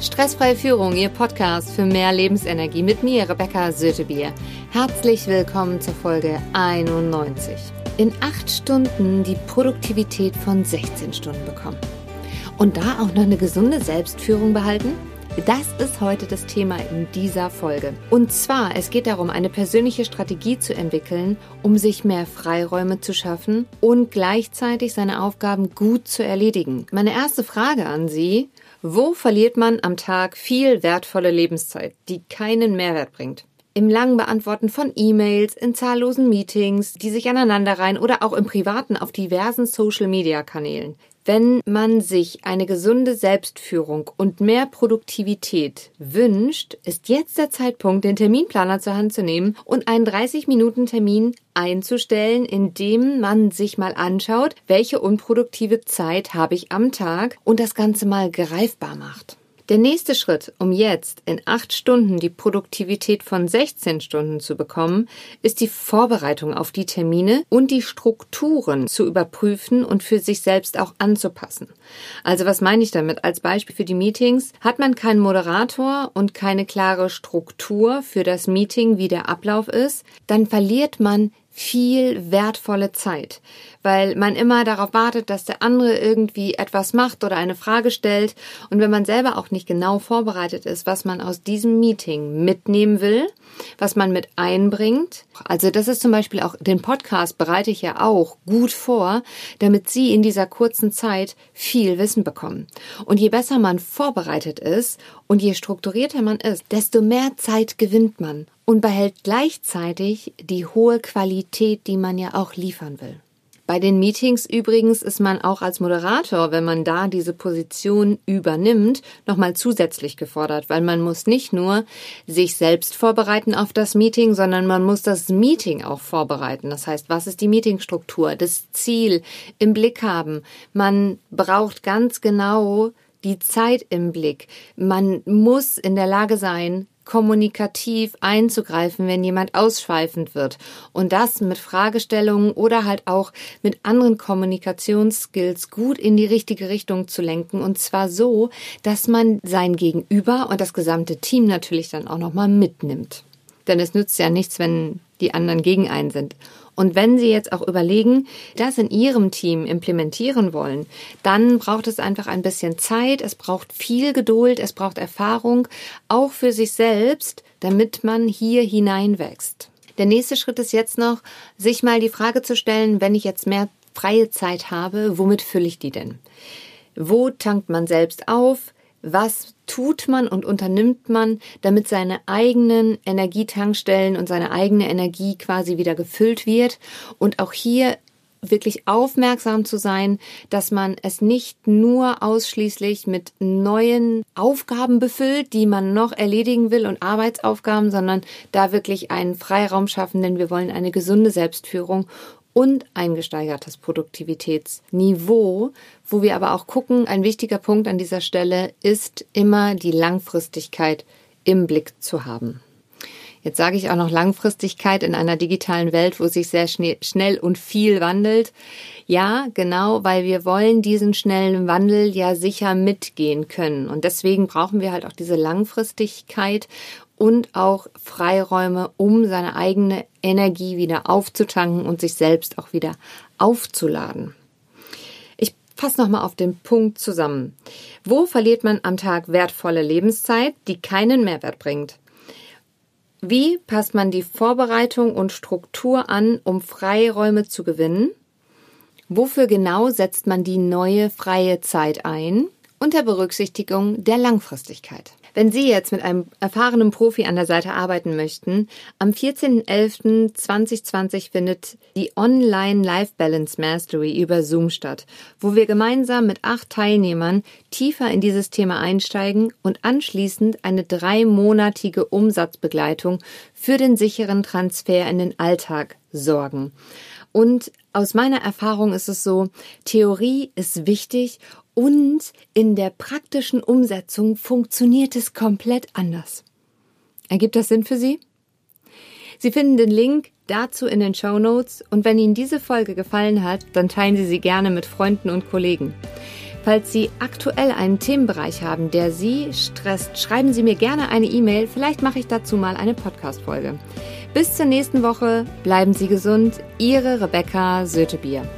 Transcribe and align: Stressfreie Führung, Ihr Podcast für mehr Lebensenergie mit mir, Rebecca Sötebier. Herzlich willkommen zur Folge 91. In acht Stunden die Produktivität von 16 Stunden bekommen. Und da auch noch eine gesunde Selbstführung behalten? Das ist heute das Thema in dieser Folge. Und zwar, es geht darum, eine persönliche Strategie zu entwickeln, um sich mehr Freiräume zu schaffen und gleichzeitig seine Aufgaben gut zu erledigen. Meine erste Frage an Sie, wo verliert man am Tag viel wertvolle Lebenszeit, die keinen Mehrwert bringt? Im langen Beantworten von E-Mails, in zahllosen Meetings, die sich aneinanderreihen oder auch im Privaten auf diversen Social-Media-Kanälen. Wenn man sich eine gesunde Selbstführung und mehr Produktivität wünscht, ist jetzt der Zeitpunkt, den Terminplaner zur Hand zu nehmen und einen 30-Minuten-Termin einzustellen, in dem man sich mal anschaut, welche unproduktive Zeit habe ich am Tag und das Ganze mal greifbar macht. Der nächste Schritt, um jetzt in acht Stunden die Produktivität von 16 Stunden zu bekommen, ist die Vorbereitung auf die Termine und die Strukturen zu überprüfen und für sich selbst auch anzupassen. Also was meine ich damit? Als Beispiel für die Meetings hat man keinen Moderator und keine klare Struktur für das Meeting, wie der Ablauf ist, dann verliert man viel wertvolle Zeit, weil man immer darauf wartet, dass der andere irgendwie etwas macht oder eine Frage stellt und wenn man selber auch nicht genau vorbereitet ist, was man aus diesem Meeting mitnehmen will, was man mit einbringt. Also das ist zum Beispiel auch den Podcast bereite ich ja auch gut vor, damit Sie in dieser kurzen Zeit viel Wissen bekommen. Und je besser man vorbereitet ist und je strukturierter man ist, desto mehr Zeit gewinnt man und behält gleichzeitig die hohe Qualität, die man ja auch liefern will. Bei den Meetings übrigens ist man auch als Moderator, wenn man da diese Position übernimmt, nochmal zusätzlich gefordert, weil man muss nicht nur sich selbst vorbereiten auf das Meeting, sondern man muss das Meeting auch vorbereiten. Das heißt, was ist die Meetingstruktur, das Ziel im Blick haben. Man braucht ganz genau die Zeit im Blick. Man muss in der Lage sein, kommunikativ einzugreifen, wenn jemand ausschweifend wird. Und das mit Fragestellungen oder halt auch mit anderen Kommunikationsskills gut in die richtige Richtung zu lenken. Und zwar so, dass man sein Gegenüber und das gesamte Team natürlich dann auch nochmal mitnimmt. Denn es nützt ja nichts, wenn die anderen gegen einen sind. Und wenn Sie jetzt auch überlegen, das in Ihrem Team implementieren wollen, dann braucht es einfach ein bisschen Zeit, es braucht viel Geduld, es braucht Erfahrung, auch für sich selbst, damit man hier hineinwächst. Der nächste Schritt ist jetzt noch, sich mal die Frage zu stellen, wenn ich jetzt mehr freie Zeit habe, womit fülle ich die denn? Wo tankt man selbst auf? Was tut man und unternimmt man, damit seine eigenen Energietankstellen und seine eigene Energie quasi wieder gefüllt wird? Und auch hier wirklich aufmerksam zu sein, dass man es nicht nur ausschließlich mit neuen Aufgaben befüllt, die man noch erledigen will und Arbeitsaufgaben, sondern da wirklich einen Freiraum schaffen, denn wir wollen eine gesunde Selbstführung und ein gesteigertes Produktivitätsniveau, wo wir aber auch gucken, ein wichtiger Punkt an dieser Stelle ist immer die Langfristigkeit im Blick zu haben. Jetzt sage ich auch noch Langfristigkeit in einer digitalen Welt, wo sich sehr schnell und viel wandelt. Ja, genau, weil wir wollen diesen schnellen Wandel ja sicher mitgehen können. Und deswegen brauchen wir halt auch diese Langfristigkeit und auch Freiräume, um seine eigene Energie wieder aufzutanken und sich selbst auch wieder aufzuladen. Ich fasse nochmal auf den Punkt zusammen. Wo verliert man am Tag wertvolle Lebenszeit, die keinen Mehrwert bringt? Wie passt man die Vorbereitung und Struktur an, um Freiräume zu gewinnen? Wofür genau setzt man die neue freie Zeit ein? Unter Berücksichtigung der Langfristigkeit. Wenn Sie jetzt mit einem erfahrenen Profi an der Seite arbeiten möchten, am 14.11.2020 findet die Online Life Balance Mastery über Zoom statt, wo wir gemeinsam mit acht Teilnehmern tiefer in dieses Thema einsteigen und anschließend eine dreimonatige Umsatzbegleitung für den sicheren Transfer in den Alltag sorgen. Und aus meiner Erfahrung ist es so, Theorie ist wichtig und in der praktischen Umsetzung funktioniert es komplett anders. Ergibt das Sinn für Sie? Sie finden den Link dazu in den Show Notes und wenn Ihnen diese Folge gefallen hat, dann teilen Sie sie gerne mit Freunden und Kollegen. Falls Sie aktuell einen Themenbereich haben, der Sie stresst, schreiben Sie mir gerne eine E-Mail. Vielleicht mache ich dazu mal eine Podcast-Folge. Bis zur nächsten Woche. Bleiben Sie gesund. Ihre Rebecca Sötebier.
Stressfreie 0.00 0.56
Führung, 0.56 0.96
Ihr 0.96 1.08
Podcast 1.08 1.70
für 1.70 1.86
mehr 1.86 2.12
Lebensenergie 2.12 2.82
mit 2.82 3.02
mir, 3.02 3.28
Rebecca 3.28 3.72
Sötebier. 3.72 4.32
Herzlich 4.70 5.26
willkommen 5.26 5.80
zur 5.80 5.94
Folge 5.94 6.42
91. 6.52 7.54
In 7.96 8.12
acht 8.20 8.50
Stunden 8.50 9.22
die 9.22 9.36
Produktivität 9.46 10.36
von 10.36 10.64
16 10.64 11.12
Stunden 11.12 11.44
bekommen. 11.46 11.78
Und 12.58 12.76
da 12.76 12.98
auch 13.00 13.14
noch 13.14 13.22
eine 13.22 13.36
gesunde 13.36 13.80
Selbstführung 13.80 14.52
behalten? 14.52 14.94
Das 15.46 15.66
ist 15.78 16.00
heute 16.00 16.26
das 16.26 16.46
Thema 16.46 16.76
in 16.90 17.08
dieser 17.12 17.50
Folge. 17.50 17.92
Und 18.08 18.30
zwar, 18.32 18.76
es 18.76 18.90
geht 18.90 19.08
darum, 19.08 19.30
eine 19.30 19.48
persönliche 19.48 20.04
Strategie 20.04 20.60
zu 20.60 20.74
entwickeln, 20.74 21.36
um 21.62 21.76
sich 21.76 22.04
mehr 22.04 22.24
Freiräume 22.24 23.00
zu 23.00 23.12
schaffen 23.12 23.66
und 23.80 24.12
gleichzeitig 24.12 24.92
seine 24.92 25.22
Aufgaben 25.22 25.74
gut 25.74 26.06
zu 26.06 26.22
erledigen. 26.22 26.86
Meine 26.92 27.12
erste 27.12 27.42
Frage 27.42 27.86
an 27.86 28.06
Sie, 28.06 28.48
wo 28.86 29.14
verliert 29.14 29.56
man 29.56 29.78
am 29.80 29.96
Tag 29.96 30.36
viel 30.36 30.82
wertvolle 30.82 31.30
Lebenszeit, 31.30 31.94
die 32.10 32.22
keinen 32.28 32.76
Mehrwert 32.76 33.12
bringt? 33.12 33.46
Im 33.72 33.88
langen 33.88 34.18
Beantworten 34.18 34.68
von 34.68 34.92
E-Mails, 34.94 35.54
in 35.54 35.74
zahllosen 35.74 36.28
Meetings, 36.28 36.92
die 36.92 37.08
sich 37.08 37.26
aneinanderreihen 37.30 37.96
oder 37.96 38.22
auch 38.22 38.34
im 38.34 38.44
Privaten 38.44 38.98
auf 38.98 39.10
diversen 39.10 39.64
Social-Media-Kanälen. 39.64 40.96
Wenn 41.26 41.60
man 41.64 42.02
sich 42.02 42.44
eine 42.44 42.66
gesunde 42.66 43.14
Selbstführung 43.14 44.10
und 44.18 44.42
mehr 44.42 44.66
Produktivität 44.66 45.90
wünscht, 45.98 46.76
ist 46.84 47.08
jetzt 47.08 47.38
der 47.38 47.50
Zeitpunkt, 47.50 48.04
den 48.04 48.16
Terminplaner 48.16 48.78
zur 48.78 48.94
Hand 48.94 49.14
zu 49.14 49.22
nehmen 49.22 49.56
und 49.64 49.88
einen 49.88 50.06
30-Minuten-Termin 50.06 51.34
einzustellen, 51.54 52.44
in 52.44 52.74
dem 52.74 53.20
man 53.20 53.50
sich 53.50 53.78
mal 53.78 53.94
anschaut, 53.94 54.54
welche 54.66 55.00
unproduktive 55.00 55.80
Zeit 55.80 56.34
habe 56.34 56.56
ich 56.56 56.72
am 56.72 56.92
Tag 56.92 57.38
und 57.42 57.58
das 57.58 57.74
Ganze 57.74 58.04
mal 58.04 58.30
greifbar 58.30 58.94
macht. 58.94 59.38
Der 59.70 59.78
nächste 59.78 60.14
Schritt, 60.14 60.52
um 60.58 60.72
jetzt 60.72 61.22
in 61.24 61.40
acht 61.46 61.72
Stunden 61.72 62.18
die 62.18 62.28
Produktivität 62.28 63.22
von 63.22 63.48
16 63.48 64.02
Stunden 64.02 64.38
zu 64.38 64.56
bekommen, 64.56 65.08
ist 65.40 65.60
die 65.60 65.68
Vorbereitung 65.68 66.52
auf 66.52 66.70
die 66.70 66.84
Termine 66.84 67.44
und 67.48 67.70
die 67.70 67.80
Strukturen 67.80 68.88
zu 68.88 69.06
überprüfen 69.06 69.82
und 69.82 70.02
für 70.02 70.18
sich 70.18 70.42
selbst 70.42 70.78
auch 70.78 70.92
anzupassen. 70.98 71.68
Also 72.24 72.44
was 72.44 72.60
meine 72.60 72.82
ich 72.82 72.90
damit? 72.90 73.24
Als 73.24 73.40
Beispiel 73.40 73.74
für 73.74 73.86
die 73.86 73.94
Meetings 73.94 74.52
hat 74.60 74.78
man 74.78 74.94
keinen 74.94 75.20
Moderator 75.20 76.10
und 76.12 76.34
keine 76.34 76.66
klare 76.66 77.08
Struktur 77.08 78.02
für 78.02 78.22
das 78.22 78.46
Meeting, 78.46 78.98
wie 78.98 79.08
der 79.08 79.30
Ablauf 79.30 79.68
ist, 79.68 80.04
dann 80.26 80.46
verliert 80.46 81.00
man 81.00 81.32
viel 81.56 82.32
wertvolle 82.32 82.90
Zeit, 82.90 83.40
weil 83.84 84.16
man 84.16 84.34
immer 84.34 84.64
darauf 84.64 84.92
wartet, 84.92 85.30
dass 85.30 85.44
der 85.44 85.62
andere 85.62 85.96
irgendwie 85.96 86.54
etwas 86.54 86.94
macht 86.94 87.22
oder 87.22 87.36
eine 87.36 87.54
Frage 87.54 87.92
stellt 87.92 88.34
und 88.70 88.80
wenn 88.80 88.90
man 88.90 89.04
selber 89.04 89.38
auch 89.38 89.52
nicht 89.52 89.68
genau 89.68 90.00
vorbereitet 90.00 90.66
ist, 90.66 90.84
was 90.84 91.04
man 91.04 91.20
aus 91.20 91.44
diesem 91.44 91.78
Meeting 91.78 92.44
mitnehmen 92.44 93.00
will, 93.00 93.28
was 93.78 93.94
man 93.94 94.10
mit 94.10 94.28
einbringt. 94.34 95.26
Also 95.44 95.70
das 95.70 95.86
ist 95.86 96.02
zum 96.02 96.10
Beispiel 96.10 96.40
auch 96.40 96.56
den 96.58 96.82
Podcast 96.82 97.38
bereite 97.38 97.70
ich 97.70 97.82
ja 97.82 98.00
auch 98.00 98.36
gut 98.46 98.72
vor, 98.72 99.22
damit 99.60 99.88
Sie 99.88 100.12
in 100.12 100.22
dieser 100.22 100.46
kurzen 100.46 100.90
Zeit 100.90 101.36
viel 101.52 101.98
Wissen 101.98 102.24
bekommen. 102.24 102.66
Und 103.04 103.20
je 103.20 103.28
besser 103.28 103.60
man 103.60 103.78
vorbereitet 103.78 104.58
ist 104.58 104.98
und 105.28 105.40
je 105.40 105.54
strukturierter 105.54 106.20
man 106.20 106.38
ist, 106.38 106.64
desto 106.72 107.00
mehr 107.00 107.30
Zeit 107.36 107.78
gewinnt 107.78 108.20
man 108.20 108.48
und 108.64 108.80
behält 108.80 109.24
gleichzeitig 109.24 110.32
die 110.40 110.66
hohe 110.66 111.00
Qualität, 111.00 111.86
die 111.86 111.96
man 111.96 112.18
ja 112.18 112.34
auch 112.34 112.54
liefern 112.54 113.00
will. 113.00 113.20
Bei 113.66 113.78
den 113.78 113.98
Meetings 113.98 114.44
übrigens 114.44 115.00
ist 115.00 115.20
man 115.20 115.40
auch 115.40 115.62
als 115.62 115.80
Moderator, 115.80 116.50
wenn 116.50 116.64
man 116.64 116.84
da 116.84 117.08
diese 117.08 117.32
Position 117.32 118.18
übernimmt, 118.26 119.00
nochmal 119.26 119.54
zusätzlich 119.54 120.18
gefordert, 120.18 120.68
weil 120.68 120.82
man 120.82 121.00
muss 121.00 121.26
nicht 121.26 121.54
nur 121.54 121.84
sich 122.26 122.56
selbst 122.56 122.94
vorbereiten 122.94 123.54
auf 123.54 123.72
das 123.72 123.94
Meeting, 123.94 124.34
sondern 124.34 124.66
man 124.66 124.84
muss 124.84 125.00
das 125.00 125.30
Meeting 125.30 125.82
auch 125.82 126.00
vorbereiten. 126.00 126.68
Das 126.68 126.86
heißt, 126.86 127.08
was 127.08 127.26
ist 127.26 127.40
die 127.40 127.48
Meetingstruktur, 127.48 128.36
das 128.36 128.70
Ziel 128.72 129.22
im 129.58 129.72
Blick 129.72 130.02
haben. 130.02 130.42
Man 130.74 131.18
braucht 131.30 131.82
ganz 131.82 132.20
genau 132.20 132.92
die 133.24 133.38
Zeit 133.38 133.84
im 133.90 134.12
Blick. 134.12 134.48
Man 134.76 135.22
muss 135.24 135.78
in 135.78 135.96
der 135.96 136.06
Lage 136.06 136.36
sein, 136.36 136.86
kommunikativ 137.04 138.16
einzugreifen, 138.20 139.06
wenn 139.06 139.24
jemand 139.24 139.54
ausschweifend 139.54 140.34
wird. 140.34 140.58
Und 140.92 141.12
das 141.12 141.40
mit 141.40 141.58
Fragestellungen 141.58 142.52
oder 142.52 142.84
halt 142.84 143.02
auch 143.06 143.32
mit 143.62 143.78
anderen 143.82 144.18
Kommunikationsskills 144.18 145.70
gut 145.70 145.98
in 145.98 146.16
die 146.16 146.26
richtige 146.26 146.68
Richtung 146.68 147.08
zu 147.08 147.22
lenken. 147.22 147.60
Und 147.60 147.78
zwar 147.78 148.08
so, 148.08 148.50
dass 148.82 149.06
man 149.06 149.38
sein 149.42 149.76
Gegenüber 149.76 150.48
und 150.50 150.60
das 150.60 150.72
gesamte 150.72 151.18
Team 151.18 151.46
natürlich 151.46 151.90
dann 151.90 152.08
auch 152.08 152.18
nochmal 152.18 152.48
mitnimmt. 152.48 153.24
Denn 153.66 153.80
es 153.80 153.94
nützt 153.94 154.18
ja 154.18 154.30
nichts, 154.30 154.58
wenn 154.58 155.00
die 155.20 155.34
anderen 155.34 155.62
gegen 155.62 155.88
einen 155.88 156.10
sind. 156.10 156.34
Und 156.76 156.94
wenn 156.94 157.18
Sie 157.18 157.30
jetzt 157.30 157.52
auch 157.52 157.66
überlegen, 157.66 158.26
das 158.56 158.78
in 158.78 158.90
Ihrem 158.90 159.30
Team 159.30 159.64
implementieren 159.64 160.52
wollen, 160.52 160.86
dann 161.22 161.58
braucht 161.58 161.86
es 161.86 161.98
einfach 161.98 162.26
ein 162.26 162.42
bisschen 162.42 162.78
Zeit, 162.78 163.20
es 163.20 163.34
braucht 163.34 163.72
viel 163.72 164.12
Geduld, 164.12 164.58
es 164.58 164.72
braucht 164.72 164.98
Erfahrung, 164.98 165.68
auch 166.08 166.32
für 166.32 166.52
sich 166.52 166.72
selbst, 166.72 167.44
damit 167.60 168.02
man 168.02 168.26
hier 168.26 168.62
hineinwächst. 168.62 169.70
Der 169.98 170.06
nächste 170.06 170.36
Schritt 170.36 170.58
ist 170.58 170.72
jetzt 170.72 170.98
noch, 170.98 171.22
sich 171.56 171.84
mal 171.84 172.00
die 172.00 172.08
Frage 172.08 172.42
zu 172.42 172.56
stellen, 172.56 173.00
wenn 173.00 173.14
ich 173.14 173.22
jetzt 173.22 173.46
mehr 173.46 173.68
freie 173.94 174.28
Zeit 174.30 174.72
habe, 174.72 175.18
womit 175.18 175.40
fülle 175.40 175.66
ich 175.66 175.78
die 175.78 175.92
denn? 175.92 176.18
Wo 176.96 177.30
tankt 177.30 177.68
man 177.68 177.86
selbst 177.86 178.26
auf? 178.26 178.74
Was 179.04 179.54
tut 179.66 180.08
man 180.08 180.28
und 180.28 180.44
unternimmt 180.44 181.08
man, 181.08 181.40
damit 181.60 181.88
seine 181.88 182.20
eigenen 182.26 182.98
Energietankstellen 183.04 184.16
und 184.16 184.28
seine 184.28 184.50
eigene 184.50 184.88
Energie 184.88 185.36
quasi 185.36 185.76
wieder 185.76 185.94
gefüllt 185.94 186.46
wird? 186.46 186.78
Und 187.18 187.38
auch 187.38 187.52
hier 187.52 187.98
wirklich 188.50 188.86
aufmerksam 188.86 189.64
zu 189.64 189.78
sein, 189.78 190.18
dass 190.50 190.70
man 190.70 190.96
es 191.02 191.20
nicht 191.20 191.66
nur 191.66 192.22
ausschließlich 192.22 193.06
mit 193.06 193.32
neuen 193.38 194.22
Aufgaben 194.34 194.98
befüllt, 194.98 195.52
die 195.52 195.66
man 195.66 195.94
noch 195.94 196.12
erledigen 196.12 196.70
will 196.70 196.86
und 196.86 197.02
Arbeitsaufgaben, 197.02 197.90
sondern 197.90 198.22
da 198.52 198.72
wirklich 198.72 199.10
einen 199.10 199.34
Freiraum 199.34 199.88
schaffen, 199.88 200.22
denn 200.22 200.38
wir 200.38 200.50
wollen 200.50 200.70
eine 200.70 200.90
gesunde 200.90 201.30
Selbstführung 201.30 202.06
und 202.54 202.86
ein 202.94 203.14
gesteigertes 203.14 203.76
Produktivitätsniveau, 203.76 205.72
wo 206.06 206.22
wir 206.22 206.34
aber 206.34 206.54
auch 206.54 206.66
gucken, 206.66 207.06
ein 207.06 207.22
wichtiger 207.22 207.58
Punkt 207.58 207.86
an 207.86 207.98
dieser 207.98 208.22
Stelle 208.22 208.72
ist 208.82 209.26
immer 209.34 209.74
die 209.74 209.90
Langfristigkeit 209.90 211.04
im 211.44 211.66
Blick 211.66 211.92
zu 212.00 212.24
haben. 212.24 212.60
Jetzt 213.44 213.58
sage 213.58 213.76
ich 213.76 213.90
auch 213.90 213.96
noch 213.96 214.10
Langfristigkeit 214.10 215.02
in 215.02 215.14
einer 215.14 215.36
digitalen 215.36 215.92
Welt, 215.92 216.18
wo 216.18 216.28
sich 216.28 216.48
sehr 216.48 216.66
schnell 216.66 217.38
und 217.38 217.58
viel 217.58 218.00
wandelt. 218.00 218.54
Ja, 219.06 219.48
genau, 219.52 220.02
weil 220.02 220.24
wir 220.24 220.46
wollen 220.46 220.80
diesen 220.80 221.12
schnellen 221.12 221.66
Wandel 221.66 222.16
ja 222.16 222.34
sicher 222.34 222.74
mitgehen 222.74 223.46
können. 223.46 223.90
Und 223.90 224.04
deswegen 224.04 224.46
brauchen 224.46 224.80
wir 224.80 224.92
halt 224.92 225.04
auch 225.04 225.12
diese 225.12 225.36
Langfristigkeit 225.36 226.68
und 227.16 227.54
auch 227.54 227.86
Freiräume, 228.02 228.90
um 228.96 229.26
seine 229.26 229.56
eigene 229.56 230.04
Energie 230.22 230.76
wieder 230.76 231.08
aufzutanken 231.08 231.86
und 231.86 232.00
sich 232.00 232.14
selbst 232.14 232.58
auch 232.58 232.72
wieder 232.72 232.92
aufzuladen. 233.38 234.34
Ich 235.36 235.54
fasse 235.76 236.00
nochmal 236.00 236.22
auf 236.22 236.34
den 236.34 236.56
Punkt 236.58 236.98
zusammen. 236.98 237.56
Wo 238.04 238.26
verliert 238.26 238.64
man 238.64 238.80
am 238.82 238.96
Tag 238.96 239.28
wertvolle 239.28 239.82
Lebenszeit, 239.82 240.54
die 240.66 240.80
keinen 240.80 241.24
Mehrwert 241.24 241.58
bringt? 241.58 241.98
Wie 243.20 243.58
passt 243.58 243.94
man 243.94 244.10
die 244.10 244.22
Vorbereitung 244.22 245.14
und 245.16 245.32
Struktur 245.32 246.10
an, 246.10 246.40
um 246.44 246.60
Freiräume 246.60 247.48
zu 247.48 247.64
gewinnen? 247.64 248.10
Wofür 249.08 249.46
genau 249.46 249.88
setzt 249.88 250.26
man 250.26 250.44
die 250.44 250.58
neue 250.58 251.08
freie 251.08 251.60
Zeit 251.60 252.04
ein? 252.04 252.48
Unter 252.80 253.02
Berücksichtigung 253.02 254.04
der 254.04 254.18
Langfristigkeit. 254.18 255.12
Wenn 255.34 255.50
Sie 255.50 255.68
jetzt 255.68 255.90
mit 255.90 256.02
einem 256.02 256.26
erfahrenen 256.38 256.92
Profi 256.92 257.24
an 257.24 257.34
der 257.34 257.46
Seite 257.46 257.72
arbeiten 257.72 258.14
möchten, 258.14 258.68
am 259.00 259.10
14.11.2020 259.10 261.32
findet 261.32 261.76
die 261.96 262.12
Online 262.14 262.84
Life 262.84 263.14
Balance 263.16 263.60
Mastery 263.60 264.20
über 264.20 264.44
Zoom 264.44 264.70
statt, 264.70 265.06
wo 265.40 265.56
wir 265.56 265.66
gemeinsam 265.66 266.26
mit 266.26 266.38
acht 266.42 266.70
Teilnehmern 266.70 267.42
tiefer 267.70 268.12
in 268.12 268.20
dieses 268.20 268.50
Thema 268.50 268.78
einsteigen 268.78 269.52
und 269.62 269.80
anschließend 269.82 270.64
eine 270.64 270.84
dreimonatige 270.84 272.04
Umsatzbegleitung 272.04 273.18
für 273.52 273.76
den 273.76 273.96
sicheren 273.96 274.44
Transfer 274.44 275.10
in 275.10 275.18
den 275.18 275.36
Alltag 275.40 275.96
sorgen. 276.12 276.70
Und 277.32 277.72
aus 277.92 278.14
meiner 278.14 278.42
Erfahrung 278.42 278.92
ist 278.92 279.08
es 279.08 279.24
so, 279.24 279.48
Theorie 279.84 280.52
ist 280.54 280.86
wichtig 280.86 281.40
und 281.74 282.32
in 282.54 282.76
der 282.76 282.90
praktischen 282.90 283.62
Umsetzung 283.62 284.36
funktioniert 284.36 285.16
es 285.16 285.34
komplett 285.34 285.88
anders. 285.92 286.44
Ergibt 287.28 287.56
das 287.56 287.68
Sinn 287.68 287.84
für 287.84 287.96
Sie? 287.96 288.20
Sie 289.38 289.52
finden 289.52 289.76
den 289.76 289.90
Link 289.90 290.30
dazu 290.46 290.86
in 290.86 291.00
den 291.00 291.14
Show 291.14 291.38
Notes 291.38 291.84
und 291.90 292.04
wenn 292.04 292.18
Ihnen 292.18 292.34
diese 292.34 292.60
Folge 292.60 292.94
gefallen 292.94 293.42
hat, 293.42 293.66
dann 293.72 293.88
teilen 293.88 294.16
Sie 294.16 294.26
sie 294.26 294.40
gerne 294.40 294.70
mit 294.70 294.86
Freunden 294.86 295.30
und 295.30 295.50
Kollegen. 295.50 295.94
Falls 296.64 296.92
Sie 296.92 297.10
aktuell 297.18 297.72
einen 297.72 297.98
Themenbereich 297.98 298.62
haben, 298.62 298.90
der 298.90 299.12
Sie 299.12 299.52
stresst, 299.52 300.18
schreiben 300.18 300.54
Sie 300.54 300.62
mir 300.62 300.76
gerne 300.76 301.10
eine 301.10 301.26
E-Mail. 301.26 301.66
Vielleicht 301.66 302.00
mache 302.00 302.18
ich 302.18 302.26
dazu 302.26 302.56
mal 302.56 302.76
eine 302.76 302.94
Podcast-Folge. 302.94 303.78
Bis 304.32 304.56
zur 304.56 304.64
nächsten 304.64 305.02
Woche. 305.02 305.44
Bleiben 305.62 305.92
Sie 305.92 306.08
gesund. 306.08 306.60
Ihre 306.78 307.20
Rebecca 307.20 307.84
Sötebier. 307.84 308.48